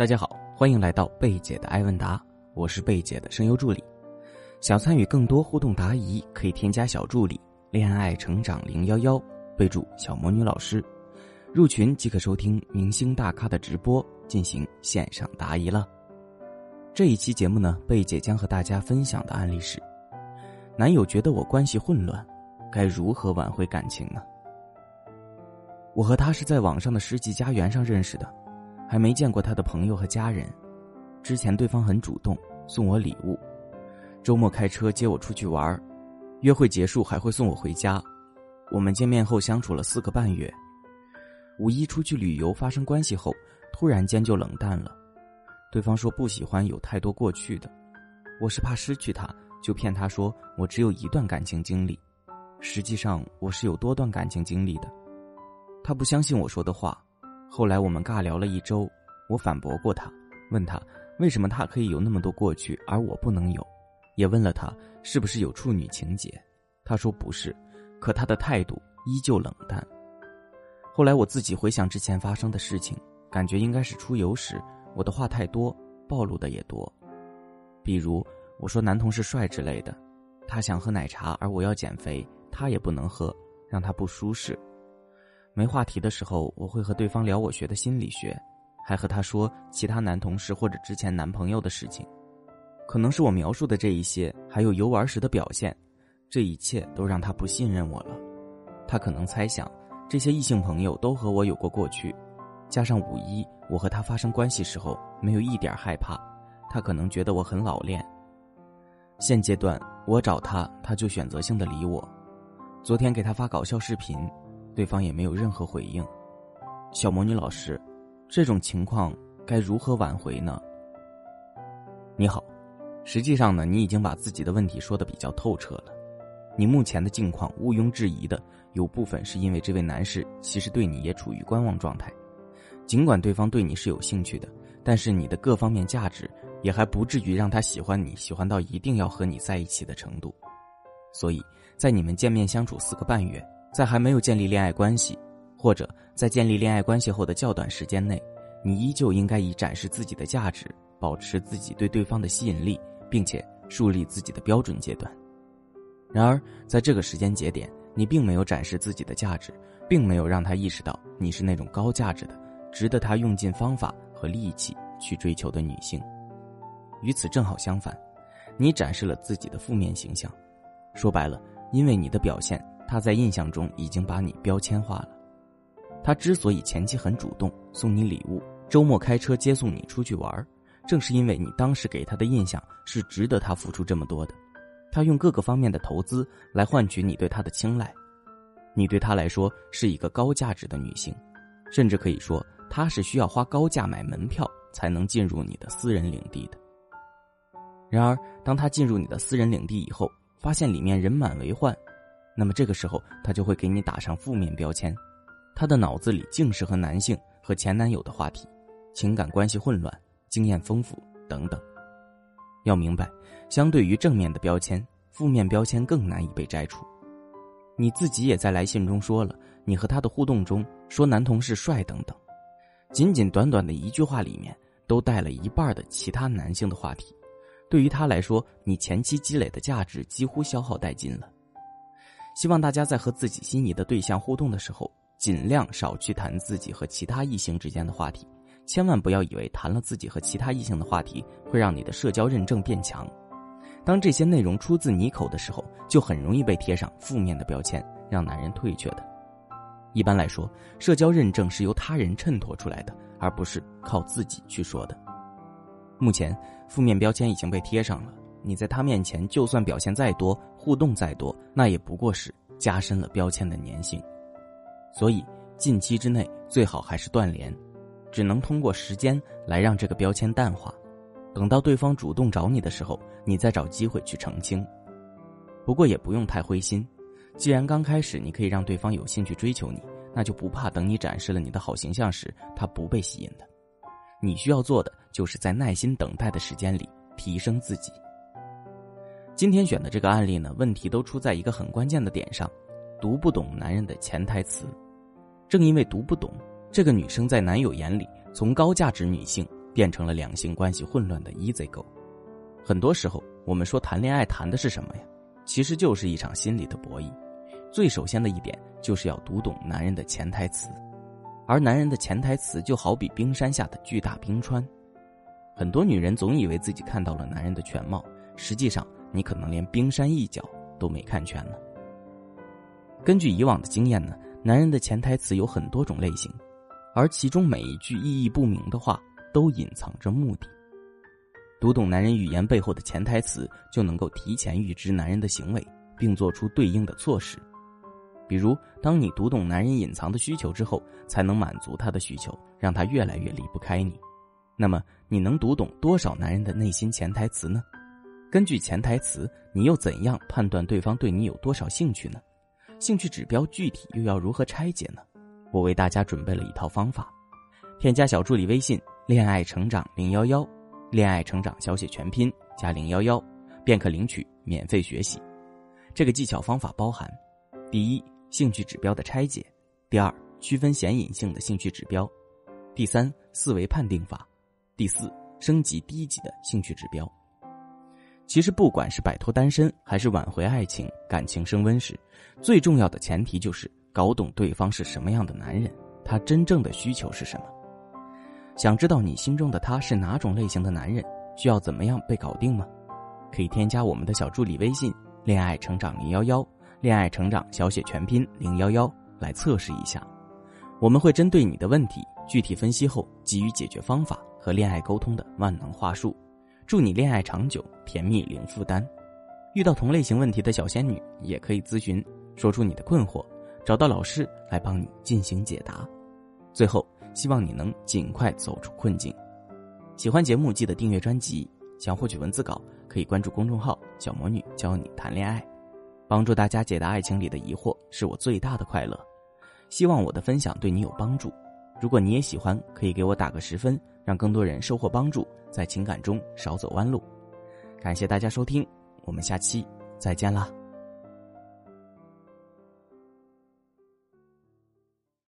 [0.00, 2.18] 大家好，欢迎来到贝姐的爱问答，
[2.54, 3.84] 我是贝姐的声优助理。
[4.58, 7.38] 想参与更多互动答疑，可以添加小助理
[7.70, 9.22] “恋爱成长零幺幺”，
[9.58, 10.82] 备注“小魔女老师”，
[11.52, 15.86] 入群即可收听明星大咖的直播，进行线上答疑了。
[16.94, 19.78] 这一期节目呢，贝姐将和大家分享的案例是：
[20.78, 22.26] 男友觉得我关系混乱，
[22.72, 24.22] 该如何挽回感情呢？
[25.94, 28.26] 我和他是在网上的世纪家园上认识的。
[28.90, 30.52] 还没见过他的朋友和家人，
[31.22, 32.36] 之前对方很主动
[32.66, 33.38] 送我礼物，
[34.20, 35.80] 周末开车接我出去玩，
[36.40, 38.02] 约会结束还会送我回家。
[38.72, 40.52] 我们见面后相处了四个半月，
[41.60, 43.32] 五一出去旅游发生关系后，
[43.72, 44.90] 突然间就冷淡了。
[45.70, 47.70] 对方说不喜欢有太多过去的，
[48.40, 51.96] 我是怕失去他，就骗他说我只有一段感情经历，
[52.58, 54.90] 实际上我是有多段感情经历的。
[55.84, 57.00] 他不相信我说的话。
[57.52, 58.88] 后来我们尬聊了一周，
[59.28, 60.08] 我反驳过他，
[60.52, 60.80] 问他
[61.18, 63.66] 为什么他可以有那么多过去，而我不能有，
[64.14, 66.32] 也问了他是不是有处女情节，
[66.84, 67.54] 他说不是，
[68.00, 69.84] 可他的态度依旧冷淡。
[70.92, 72.96] 后来我自己回想之前发生的事情，
[73.32, 74.62] 感觉应该是出游时
[74.94, 75.76] 我的话太多，
[76.08, 76.90] 暴露的也多，
[77.82, 78.24] 比如
[78.60, 79.92] 我说男同事帅之类的，
[80.46, 83.34] 他想喝奶茶而我要减肥，他也不能喝，
[83.68, 84.56] 让他不舒适。
[85.52, 88.40] 没话题的时候，我会和对方聊我学的心理学，
[88.86, 92.06] 还和他说其他男同事或者之前男朋友的事情。
[92.86, 95.76] 可能是我描述的这一些，还有游玩时的表现，
[96.28, 98.16] 这一切都让他不信任我了。
[98.86, 99.70] 他可能猜想
[100.08, 102.14] 这些异性朋友都和我有过过去，
[102.68, 106.18] 加上五一我和他发生关系时候没有一点害怕，
[106.68, 108.04] 他可能觉得我很老练。
[109.18, 112.08] 现阶段我找他，他就选择性的理我。
[112.82, 114.16] 昨天给他发搞笑视频。
[114.74, 116.04] 对方也没有任何回应，
[116.92, 117.80] 小魔女老师，
[118.28, 119.14] 这种情况
[119.46, 120.60] 该如何挽回呢？
[122.16, 122.44] 你好，
[123.04, 125.84] 实际上呢，你已经把自己的问题说的比较透彻了。
[126.56, 128.40] 你目前的境况毋庸置疑的，
[128.74, 132.12] 有部分是因为这位男士其实对你也处于观望状态，
[132.86, 134.48] 尽管对方对你是有兴趣的，
[134.84, 136.30] 但是你的各方面价值
[136.62, 140.34] 也还不至于让他喜欢你，喜欢到一定要和你在一起的程度。
[141.12, 141.42] 所以
[141.76, 143.42] 在你们见面相处四个半月。
[143.72, 145.18] 在还没有建立恋爱关系，
[145.56, 148.20] 或者在建立恋爱关系后的较短时间内，
[148.64, 150.66] 你依旧应该以展示自己的价值、
[150.98, 152.78] 保持自己对对方的吸引力，
[153.08, 155.10] 并且树立自己的标准阶段。
[156.12, 159.54] 然而，在这个时间节点，你并没有展示自己的价值，
[159.88, 162.36] 并没有让他意识到你是那种高价值的、
[162.72, 166.02] 值得他用尽方法和力气去追求的女性。
[167.02, 167.96] 与此正好相反，
[168.56, 170.30] 你展示了自己的负面形象。
[170.94, 171.40] 说白了，
[171.72, 172.62] 因为你的表现。
[172.90, 175.08] 他在印象中已经把你标签化了。
[176.02, 180.44] 他之所以前期很主动送你礼物，周末开车接送你出去玩，
[180.88, 184.34] 正是因为你当时给他的印象是值得他付出这么多的。
[184.90, 187.94] 他用各个方面的投资来换取你对他的青睐，
[188.74, 191.14] 你对他来说是一个高价值的女性，
[191.70, 196.58] 甚至可以说他是需要花高价买门票才能进入你的私人领地的。
[197.88, 201.72] 然而，当他进入你的私人领地以后，发现里面人满为患。
[202.36, 204.94] 那么这个时候，他就会给你打上负面标签，
[205.54, 208.48] 他的脑子里尽是和男性和前男友的话题，
[208.94, 209.92] 情感关系混乱，
[210.28, 210.96] 经验丰富
[211.28, 211.60] 等等。
[212.64, 213.10] 要明白，
[213.48, 216.86] 相对于正面的标签，负面标签更难以被摘除。
[217.76, 222.16] 你自己也在来信中说了，你和他的互动中说男同事帅等等，
[222.92, 227.14] 仅仅短短的一句话里面，都带了一半的其他男性的话题。
[227.70, 231.30] 对于他来说，你前期积累的价值几乎消耗殆尽了。
[232.40, 238.26] 希望大家在和自己心仪的对象互动的时候，尽量少去谈自己和其他异性之间的话题，
[238.64, 243.06] 千万不要以为谈了自己和其他异性的话题会让你的社交认证变强。
[243.84, 249.06] 当这些内容出自你口的时候，就很容易被贴上负面的标签，让男人退却的。
[249.92, 254.98] 一般来说，社交认证是由他人衬托出来的，而不是靠自己去说的。
[255.98, 256.34] 目前，
[256.70, 258.10] 负面标签已经被贴上了。
[258.42, 264.02] 你在他面前，就算表现再多，互动再多，那也不过是加深了标签的粘性。
[264.92, 265.24] 所以，
[265.56, 267.54] 近期之内最好还是断联，
[268.10, 270.74] 只能通过时间来让这个标签淡化。
[271.32, 274.66] 等到对方主动找你的时候，你再找机会去澄清。
[275.64, 276.86] 不过也不用太灰心，
[277.36, 279.80] 既然刚开始你可以让对方有兴趣追求你，
[280.12, 283.48] 那就不怕等你展示了你的好形象时，他不被吸引的。
[284.20, 287.92] 你需要做的就是在耐心等待的时间里提升自己。
[289.40, 292.46] 今天选的这个案例呢，问题都出在一个很关键的点上，
[293.00, 294.66] 读不懂男人的潜台词。
[295.48, 296.30] 正因为读不懂，
[296.70, 301.82] 这个女生在男友眼里从高价值女性变成了两性关系混乱的 easy 狗。
[302.62, 305.02] 很多时候，我们说谈恋爱谈的是什么呀？
[305.46, 307.10] 其实就是一场心理的博弈。
[307.72, 310.68] 最首先的一点就是要读懂男人的潜台词，
[311.46, 314.62] 而男人的潜台词就好比冰山下的巨大冰川。
[315.56, 318.04] 很多女人总以为自己看到了男人的全貌，
[318.36, 320.42] 实际上你可能连冰山一角
[320.78, 321.52] 都没看全呢。
[323.04, 326.32] 根据以往的经验呢，男人的潜台词有很多种类型，
[326.94, 329.00] 而其中每一句意义不明的话
[329.32, 330.46] 都隐藏着目的。
[331.60, 335.66] 读懂男人语言背后的潜台词，就能够提前预知男人的行为，
[335.96, 337.38] 并做出对应的措施。
[338.26, 343.98] 比如，当你读懂男人隐藏的需求之后，才能满足他的需求，让他越来越离不开你。
[344.56, 347.62] 那么，你能读懂多少男人的内心潜台词呢？
[348.30, 352.20] 根据潜台词，你又怎样判断对方对你有多少兴趣呢？
[352.78, 355.02] 兴趣指标具体又要如何拆解呢？
[355.50, 357.12] 我为大家准备了一套方法，
[357.80, 360.48] 添加小助理微信“恋爱成长零幺幺”。
[360.92, 363.20] 恋爱成长小写全拼加零幺幺，
[363.64, 365.20] 便可领取免费学习。
[365.92, 367.10] 这个技巧方法包含：
[367.68, 369.42] 第一，兴趣指标的拆解；
[369.88, 372.08] 第二，区分显隐性的兴趣指标；
[372.76, 374.18] 第三，思维判定法；
[374.76, 377.10] 第四，升级低级的兴趣指标。
[378.30, 381.98] 其实，不管是摆脱单身，还是挽回爱情、感情升温时，
[382.40, 385.68] 最重要的前提就是搞懂对方是什么样的男人，
[386.04, 387.46] 他真正的需求是什么。
[388.56, 391.04] 想知道你心中的他是哪种类型的男人，
[391.36, 392.64] 需要怎么样被搞定吗？
[393.32, 394.94] 可以添加我们的小助理微信
[395.26, 396.46] “恋爱成长零幺幺”，
[396.80, 398.88] 恋爱成长小写全拼零幺幺
[399.18, 400.06] 来测试一下。
[400.80, 406.16] 我们会针对你的问题具体分析后，给予解决方法和恋爱沟通的万能话术，
[406.70, 408.88] 祝你恋爱长久，甜蜜零负担。
[409.54, 412.00] 遇到同类型问题的小仙女也可以咨询，
[412.36, 413.26] 说出你的困惑，
[413.64, 415.84] 找到老师来帮你进行解答。
[416.52, 416.86] 最后。
[417.12, 419.12] 希望你能尽快走出困境。
[419.96, 421.50] 喜欢节目记得订阅专辑。
[421.80, 425.44] 想获取文字稿可以关注公众号“小魔女教你谈恋爱”，
[426.06, 428.96] 帮助大家解答爱情里的疑惑是我最大的快乐。
[429.70, 431.32] 希望我的分享对你有帮助。
[431.82, 433.76] 如果你也喜欢，可以给我打个十分，
[434.10, 437.00] 让更多人收获帮助，在情感中少走弯路。
[437.80, 438.66] 感谢大家收听，
[439.04, 439.64] 我们下期
[440.00, 440.50] 再见啦。